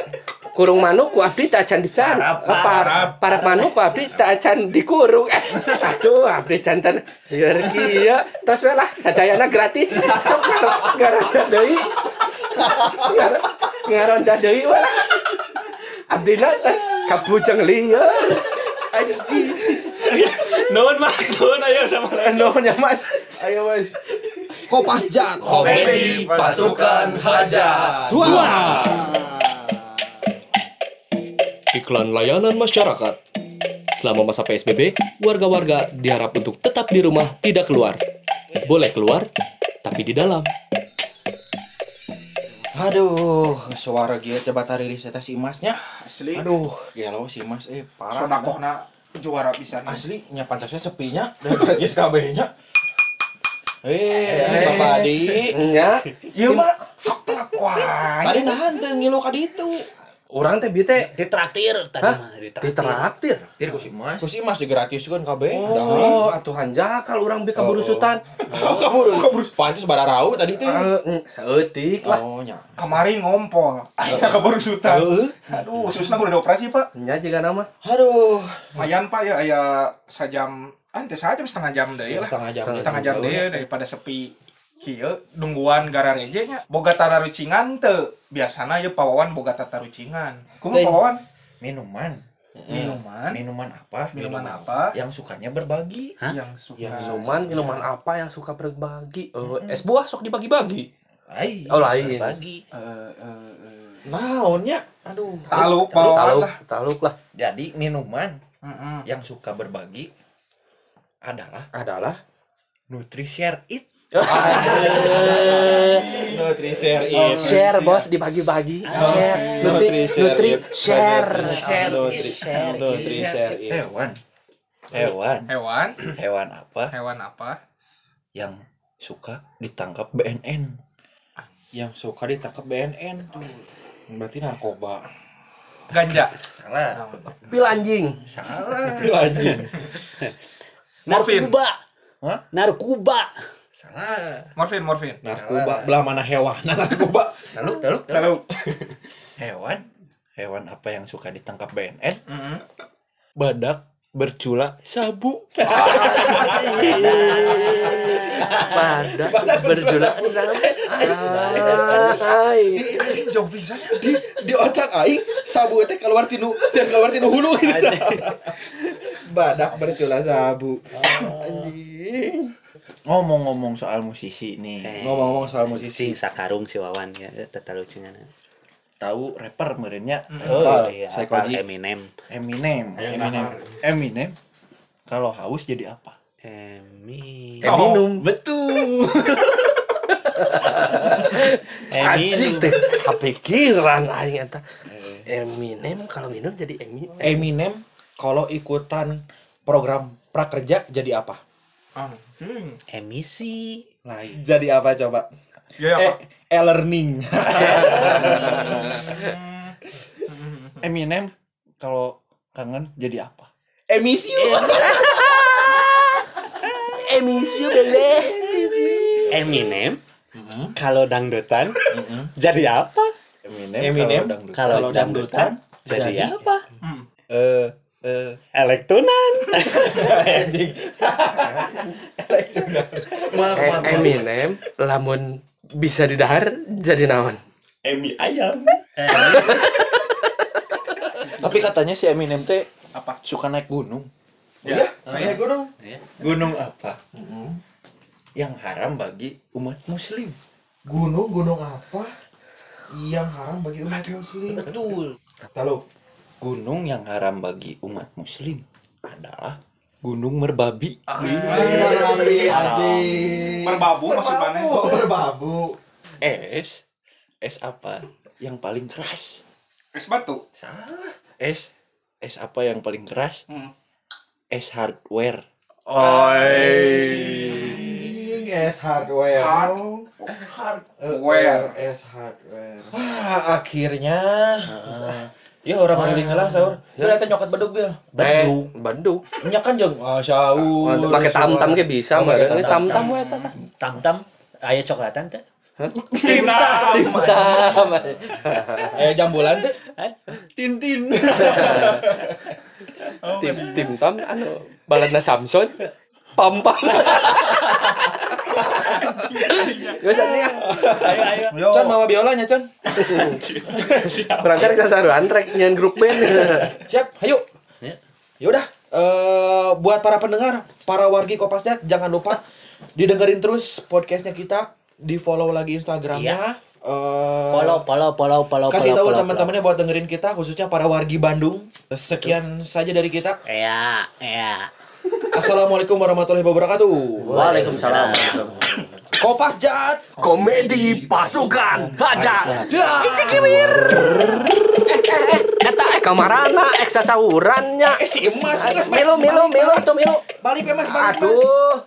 Kurung 0.57 0.81
manuk 0.81 1.13
ku 1.13 1.21
abdi 1.21 1.53
tak 1.53 1.69
acan 1.69 1.85
dican. 1.85 2.17
Parap, 2.17 2.41
Eh, 2.41 2.61
par- 2.65 2.89
Parap 3.21 3.43
manuk 3.45 3.77
ku 3.77 3.81
abdi 3.83 4.09
tak 4.09 4.41
acan 4.41 4.73
dikurung. 4.73 5.29
Eh, 5.29 5.43
aduh 5.85 6.25
abdi 6.25 6.65
jantan. 6.65 7.05
Iya 7.29 7.61
kieu. 7.67 8.17
Tos 8.41 8.65
we 8.65 8.73
lah 8.73 8.89
sadayana 8.89 9.53
gratis. 9.53 9.93
Sok 9.93 10.41
ngaro- 10.41 10.81
ngaronda 10.97 11.43
deui. 11.51 11.77
Ngaro- 13.13 13.45
Ngaronda 13.87 14.35
deui 14.39 14.65
we 14.65 14.79
lah. 14.81 14.95
Abdina 16.09 16.49
tos 16.63 16.79
kabujeng 17.05 17.61
lieur. 17.61 18.01
Nuhun 20.75 20.97
Mas, 20.99 21.23
nuhun 21.39 21.63
ayo 21.63 21.83
sama 21.87 22.11
Endonya 22.27 22.75
Mas. 22.79 23.07
Ayo 23.43 23.67
Mas. 23.67 23.95
Kopas 24.67 25.07
Jat. 25.11 25.39
Komedi 25.39 26.27
Pasukan 26.27 27.15
Hajat. 27.19 28.11
Iklan 31.77 32.11
layanan 32.11 32.57
masyarakat. 32.59 33.15
Selama 33.97 34.29
masa 34.29 34.45
PSBB, 34.45 34.93
warga-warga 35.25 35.89
diharap 35.93 36.37
untuk 36.37 36.61
tetap 36.61 36.91
di 36.93 37.01
rumah 37.01 37.39
tidak 37.41 37.71
keluar. 37.71 37.97
Boleh 38.69 38.93
keluar, 38.93 39.31
tapi 39.81 40.05
di 40.05 40.13
dalam. 40.13 40.45
Aduh, 42.77 43.57
suara 43.73 44.21
dia 44.21 44.37
coba 44.45 44.69
tari 44.69 44.85
riset 44.85 45.17
si 45.25 45.33
Imasnya. 45.33 45.73
Asli. 46.05 46.37
Aduh, 46.37 46.69
gelo 46.93 47.25
si 47.25 47.41
Imas 47.41 47.73
eh 47.73 47.89
parah. 47.97 48.29
Sodakohna 48.29 48.96
juara 49.21 49.51
bisa. 49.57 49.83
Asli 49.87 50.25
nya 50.33 50.45
pantasnya 50.45 50.81
sepinya 50.81 51.25
dan 51.43 51.57
geus 51.57 51.93
kabehnya. 51.97 52.57
Eh, 53.87 54.67
Bapak 54.67 54.99
Adi. 54.99 55.55
nya 55.71 56.03
Iya 56.35 56.49
mah 56.51 56.75
sok 56.99 57.23
telak 57.23 57.55
wae. 57.55 58.27
Tadi 58.27 58.41
nahan 58.43 58.83
teu 58.83 58.93
ngilu 58.99 59.19
ka 59.23 59.31
ditu. 59.31 59.71
Orang 60.29 60.59
teh 60.59 60.69
bieu 60.69 60.83
teh 60.83 61.07
Ditraktir 61.15 61.77
tadi 61.89 62.03
mah 62.03 62.35
ditraktir. 62.37 62.73
ditraktir 62.73 63.37
Tir 63.55 63.69
ku 63.69 63.77
si 63.77 63.89
Mas. 63.89 64.19
Terus 64.19 64.35
Imas 64.37 64.59
gratis 64.61 65.03
kan 65.05 65.23
kabeh. 65.23 65.53
oh 65.53 66.29
atuhan 66.29 66.71
jakal 66.71 67.19
urang 67.19 67.43
bika 67.43 67.61
burusutan 67.61 68.19
Oh, 68.43 68.75
kabur. 68.83 69.07
Kabur. 69.13 69.43
Pantes 69.55 69.85
bararau 69.85 70.35
tadi 70.35 70.55
teh. 70.55 70.67
Eh, 70.67 71.23
saeutik 71.25 72.03
lah 72.03 72.19
Oh, 72.19 72.41
nya. 72.41 72.59
Kamari 72.75 73.17
ngompol. 73.17 73.81
Aya 73.95 74.19
kabar 74.27 74.59
sutan. 74.59 74.99
Heeh. 74.99 75.27
Aduh, 75.53 75.85
khususnya 75.87 76.17
udah 76.17 76.33
dioperasi, 76.33 76.69
Pak. 76.69 76.97
nya 76.97 77.17
juga 77.17 77.39
nama 77.39 77.63
Aduh. 77.85 78.43
Lumayan, 78.75 79.07
Pak 79.07 79.21
ya 79.23 79.35
aya 79.39 79.61
sajam 80.05 80.69
ante 80.91 81.13
sajam 81.13 81.45
setengah 81.45 81.73
jam 81.73 81.89
deui 81.95 82.17
lah. 82.17 82.25
Setengah 82.25 82.51
jam. 82.51 82.65
Setengah 82.73 83.03
jam 83.03 83.15
deui 83.21 83.47
daripada 83.47 83.85
sepi 83.85 84.33
Kieu 84.87 85.19
nungguan 85.35 85.91
garareje 85.91 86.47
nya 86.47 86.63
boga 86.71 86.95
tararucingan 86.95 87.83
teu 87.83 88.15
biasana 88.31 88.79
ya 88.79 88.95
pawawan 88.95 89.35
boga 89.35 89.51
tatarucingan. 89.59 90.47
Kumaha 90.63 90.87
pawawan. 90.87 91.15
Minuman. 91.59 92.23
Minuman. 92.71 93.31
Minuman 93.35 93.69
apa? 93.75 94.15
Minuman 94.15 94.47
apa? 94.47 94.95
yang 94.95 95.11
sukanya 95.11 95.51
berbagi. 95.51 96.15
Hah? 96.23 96.31
yang 96.39 96.55
suka 96.55 96.79
minuman 96.79 97.41
minuman 97.51 97.81
apa 97.83 98.23
yang 98.23 98.31
suka 98.31 98.55
berbagi? 98.55 99.35
Oh, 99.35 99.59
es 99.67 99.83
buah 99.83 100.07
sok 100.07 100.23
dibagi-bagi? 100.23 100.95
Ai, 101.35 101.67
oh 101.67 101.83
lain. 101.83 102.23
Bagi. 102.23 102.63
eh, 102.71 103.11
eh, 103.19 103.53
eh, 103.67 103.87
Naonnya? 104.07 104.79
Aduh. 105.03 105.35
taluk 105.51 105.91
pawawan 105.91 106.15
taluk. 106.23 106.43
lah. 106.47 106.55
Taluk 106.63 106.99
lah. 107.03 107.15
Jadi 107.35 107.75
minuman 107.75 108.39
Mm-mm. 108.63 109.03
yang 109.03 109.19
suka 109.19 109.51
berbagi 109.51 110.15
adalah 111.27 111.67
Adalah? 111.75 112.15
Nutrishare 112.87 113.67
It 113.67 113.91
Nutrishare 116.37 117.35
share 117.35 117.83
bos 117.83 118.07
dibagi-bagi. 118.07 118.87
Share 118.87 119.67
nutri 119.67 120.07
nutri 120.07 120.51
share. 120.71 121.43
Nutrishare 121.91 122.79
Nutrishare 122.79 123.59
hewan. 123.67 124.15
Hewan. 124.95 125.39
Hewan. 125.51 125.89
Hewan. 126.15 126.49
Apa? 126.55 126.95
Hewan 126.95 127.19
apa? 127.19 127.67
Yang 128.31 128.63
suka 129.03 129.43
ditangkap 129.59 130.15
BNN 130.15 130.87
yang 131.77 131.93
suka 131.93 132.25
ditangkap 132.25 132.65
BNN 132.65 133.29
tuh. 133.29 133.45
Berarti 134.17 134.41
narkoba. 134.41 135.05
ganja. 135.87 136.27
Salah. 136.51 137.07
Pil 137.51 137.63
anjing. 137.63 138.11
Salah. 138.27 138.99
Anjing. 138.99 139.63
morfin 141.07 141.47
Narkoba. 141.47 141.67
Hah? 142.23 142.39
Narkoba. 142.51 143.21
Salah 143.77 144.41
morfin 144.57 144.81
morfin 144.81 145.21
Narkoba 145.21 145.85
belah 145.85 146.01
mana 146.01 146.25
hewan 146.25 146.57
narkoba. 146.65 147.37
taluk 147.53 147.77
taluk 147.85 148.03
taluk. 148.09 148.41
hewan 149.37 149.85
hewan 150.33 150.65
apa 150.65 150.97
yang 150.97 151.05
suka 151.05 151.29
ditangkap 151.29 151.69
BNN 151.77 152.17
Mm-mm. 152.25 152.57
badak 153.37 153.85
bercula 154.17 154.81
sabu 154.81 155.45
pada 159.29 159.55
berjulak 159.61 160.15
Hai. 162.17 162.81
jauh 163.29 163.45
bisa 163.45 163.77
Di 164.01 164.17
di 164.41 164.57
otak 164.57 164.89
aing 165.05 165.21
sabu 165.45 165.85
teh 165.85 166.01
keluar 166.01 166.25
tinu 166.25 166.57
teh 166.73 166.89
keluar 166.89 167.13
tinu 167.13 167.29
hulu. 167.29 167.53
Badak 169.37 169.77
bercula 169.77 170.25
sabu. 170.25 170.81
Anjing. 171.45 172.57
Ngomong-ngomong 173.07 173.75
soal 173.75 174.03
musisi 174.03 174.59
nih 174.59 175.07
Ngomong-ngomong 175.07 175.47
soal 175.47 175.67
musisi. 175.67 176.11
Sing 176.11 176.13
sakarung 176.13 176.67
si 176.67 176.77
Wawan 176.77 177.15
ya, 177.15 177.31
tata 177.47 177.73
lucingan. 177.73 178.13
tahu 178.97 179.37
rapper 179.37 179.77
merenya 179.77 180.25
Oh 180.45 180.89
iya, 180.89 181.07
Saya 181.07 181.25
apa 181.25 181.45
koji. 181.45 181.61
Eminem. 181.61 182.01
Eminem 182.27 182.97
Eminem 182.97 183.45
Eminem 183.81 184.31
kalau 185.05 185.31
haus 185.31 185.63
jadi 185.63 185.93
apa 185.93 186.17
Emi. 186.41 187.61
minum 187.61 188.21
betul 188.21 189.07
Anjing 191.91 192.61
teh 192.61 192.73
kepikiran 193.03 194.07
aing 194.07 194.45
eta. 194.45 194.61
Eminem 195.25 196.07
kalau 196.07 196.29
minum 196.29 196.53
jadi 196.53 196.79
Emi. 196.79 197.09
Eminem 197.19 197.73
kalau 198.15 198.47
ikutan 198.47 199.21
program 199.63 200.15
prakerja 200.31 200.87
jadi 200.87 201.21
apa? 201.21 201.37
Anjing. 202.37 202.77
Emisi. 202.93 203.81
Lain. 204.05 204.45
Jadi 204.45 204.69
apa 204.69 204.93
coba? 204.93 205.33
ya 205.81 205.97
Eh, 205.97 206.13
apa 206.13 206.21
e-learning. 206.53 207.25
Eminem 210.87 211.33
kalau 211.81 212.21
kangen 212.53 212.85
jadi 212.95 213.27
apa 213.29 213.49
Emisi. 213.89 214.31
Emisi 217.09 217.65
bebe. 217.65 218.09
Eminem. 219.33 219.97
Kalau 220.77 221.09
dangdutan 221.09 221.73
jadi 222.37 222.85
apa? 222.85 223.05
Eminem, 223.43 223.81
Eminem 223.81 224.25
kalau 224.29 224.29
dangdut 224.29 224.53
Kalau 224.53 224.77
Kalau 224.77 224.91
dangdutan 224.93 225.51
jadi, 225.87 226.13
jadi 226.13 226.37
apa? 226.37 226.57
eh 227.27 227.67
eh 228.07 228.39
Elektunan. 228.55 229.33
Eh, 233.37 233.95
Eminem 233.99 234.51
lamun 234.79 235.43
bisa 235.75 236.07
didahar 236.07 236.55
jadi 236.79 237.11
naon? 237.11 237.35
Emi 237.83 238.15
ayam. 238.19 238.63
tapi 241.43 241.59
katanya 241.63 241.95
si 241.95 242.07
Eminem 242.11 242.43
teh 242.43 242.67
Apa? 242.91 243.21
suka 243.23 243.47
naik 243.53 243.69
gunung 243.69 244.03
ya 244.65 244.83
saya 245.05 245.37
gunung. 245.39 245.71
gunung 246.19 246.53
apa 246.57 246.97
yang 248.35 248.57
haram 248.59 248.99
bagi 248.99 249.37
umat 249.55 249.79
muslim 249.87 250.33
Gunung 250.87 251.35
gunung 251.35 251.59
apa? 251.59 252.07
Yang 253.11 253.27
haram 253.35 253.59
bagi 253.59 253.83
umat 253.83 254.07
muslim. 254.07 254.55
betul 254.55 255.19
Tahu. 255.51 255.96
Gunung 256.39 256.85
yang 256.85 257.05
haram 257.05 257.41
bagi 257.41 257.79
umat 257.81 258.13
muslim 258.15 258.61
adalah 259.03 259.59
gunung 259.99 260.39
merbabi. 260.39 261.01
Merbabu 263.63 264.15
maksudnya 264.15 264.63
Oh, 264.63 264.87
berbabu. 264.87 265.77
es. 266.19 266.85
Es 267.37 267.61
apa 267.61 268.01
yang 268.39 268.57
paling 268.57 268.87
keras? 268.87 269.45
Es 269.93 270.09
batu. 270.09 270.49
Salah. 270.53 270.89
Es. 271.37 271.71
Es 272.17 272.37
apa 272.37 272.65
yang 272.65 272.81
paling 272.81 273.05
keras? 273.05 273.45
Hmm. 273.47 273.73
es 274.47 274.71
hardware. 274.71 275.43
Anjing, 276.87 277.27
es 278.47 278.79
hardware. 278.79 279.43
Hard- 279.43 280.07
hardware. 280.49 281.75
Es 281.77 282.07
hardware. 282.07 282.79
Wah, 282.89 283.59
akhirnya. 283.59 284.23
Ya 285.67 285.83
orang 285.83 285.99
keliling 285.99 286.31
lah 286.31 286.47
sahur. 286.47 286.79
Ya 286.95 287.19
teh 287.19 287.27
nyokot 287.27 287.51
bedug 287.51 287.75
bil. 287.75 287.91
Bandung. 288.15 288.71
Bandung. 288.79 289.19
Nya 289.51 289.59
kan 289.59 289.75
jeung 289.75 289.99
ah, 289.99 290.23
sahur. 290.23 290.95
Pakai 291.11 291.35
tam-tam 291.35 291.75
ge 291.75 291.83
bisa 291.83 292.23
Oh, 292.23 292.31
mah. 292.31 292.39
pakai 292.39 292.55
Ini 292.55 292.63
tam-tam. 292.63 292.79
tam-tam 292.87 293.05
we 293.11 293.19
eta. 293.19 293.37
Tam-tam. 293.83 294.17
Aya 294.63 294.83
coklatan 294.87 295.27
teh. 295.27 295.43
Tam. 295.75 295.91
Eh 298.95 299.11
jambulan 299.19 299.59
teh. 299.59 299.75
tintin 300.55 301.11
Tim 303.43 303.57
tim 303.75 303.89
tam 303.99 304.23
anu 304.23 304.63
baladna 304.87 305.19
Samson. 305.19 305.67
Pam-pam. 306.39 306.79
Geus 310.03 310.19
anjing. 310.19 310.45
Ayo 310.45 311.23
ayo. 311.23 311.49
yo 311.57 311.69
Con 311.73 311.87
mama 311.89 312.05
biolanya 312.09 312.45
con. 312.49 312.63
Berangkat 314.43 314.71
ke 314.75 314.83
sasaran 314.87 315.27
rek 315.29 315.47
grup 315.75 315.95
band. 315.99 316.17
Siap, 316.89 317.07
ayo. 317.25 317.37
Ya. 317.83 317.95
Yaudah, 318.41 318.65
eh 318.93 319.71
buat 319.81 320.01
para 320.05 320.21
pendengar, 320.21 320.65
para 320.85 321.09
wargi 321.09 321.41
Kopasnet, 321.41 321.81
jangan 321.89 322.13
lupa 322.13 322.41
didengerin 322.93 323.41
terus 323.41 323.81
podcastnya 323.81 324.37
kita, 324.37 324.77
di 325.01 325.17
follow 325.17 325.49
lagi 325.53 325.77
Instagramnya. 325.81 326.61
Eh, 326.87 327.51
Follow 327.51 327.83
follow 327.83 328.15
follow 328.15 328.41
follow. 328.47 328.69
kasih 328.71 328.95
follow, 328.95 329.11
tahu 329.11 329.27
teman-temannya 329.27 329.59
buat 329.59 329.75
dengerin 329.75 330.07
kita, 330.07 330.39
khususnya 330.39 330.71
para 330.71 330.87
wargi 330.87 331.19
Bandung. 331.19 331.67
Sekian 331.91 332.63
saja 332.63 332.95
dari 332.95 333.11
kita. 333.11 333.43
Iya, 333.43 334.07
iya. 334.23 334.71
Assalamualaikum 335.37 336.01
warahmatullahi 336.01 336.41
wabarakatuh. 336.49 336.93
Waalaikumsalam. 337.29 338.09
Kopas 339.21 339.61
jahat. 339.61 340.01
Komedi 340.17 341.05
pasukan 341.05 341.93
hajar. 341.93 342.65
Ya. 342.73 343.05
Icikimir. 343.05 343.71
Eh, 344.87 344.97
eh, 344.97 345.23
eh, 345.37 345.41
eta 345.61 345.85
eh 345.93 346.01
kamarana 346.01 346.73
ek 346.81 346.89
sasaurannya. 346.89 348.01
Eh 348.01 348.09
si 348.09 348.25
emas, 348.25 348.65
emas, 348.65 348.89
Milu, 348.89 349.21
milu, 349.21 349.45
milu, 349.53 349.73
tuh 349.85 349.93
milu. 349.93 350.17
Balik 350.41 350.73
ya 350.73 350.73
mas, 350.73 350.89
balik. 350.89 351.21
Aduh. 351.21 351.85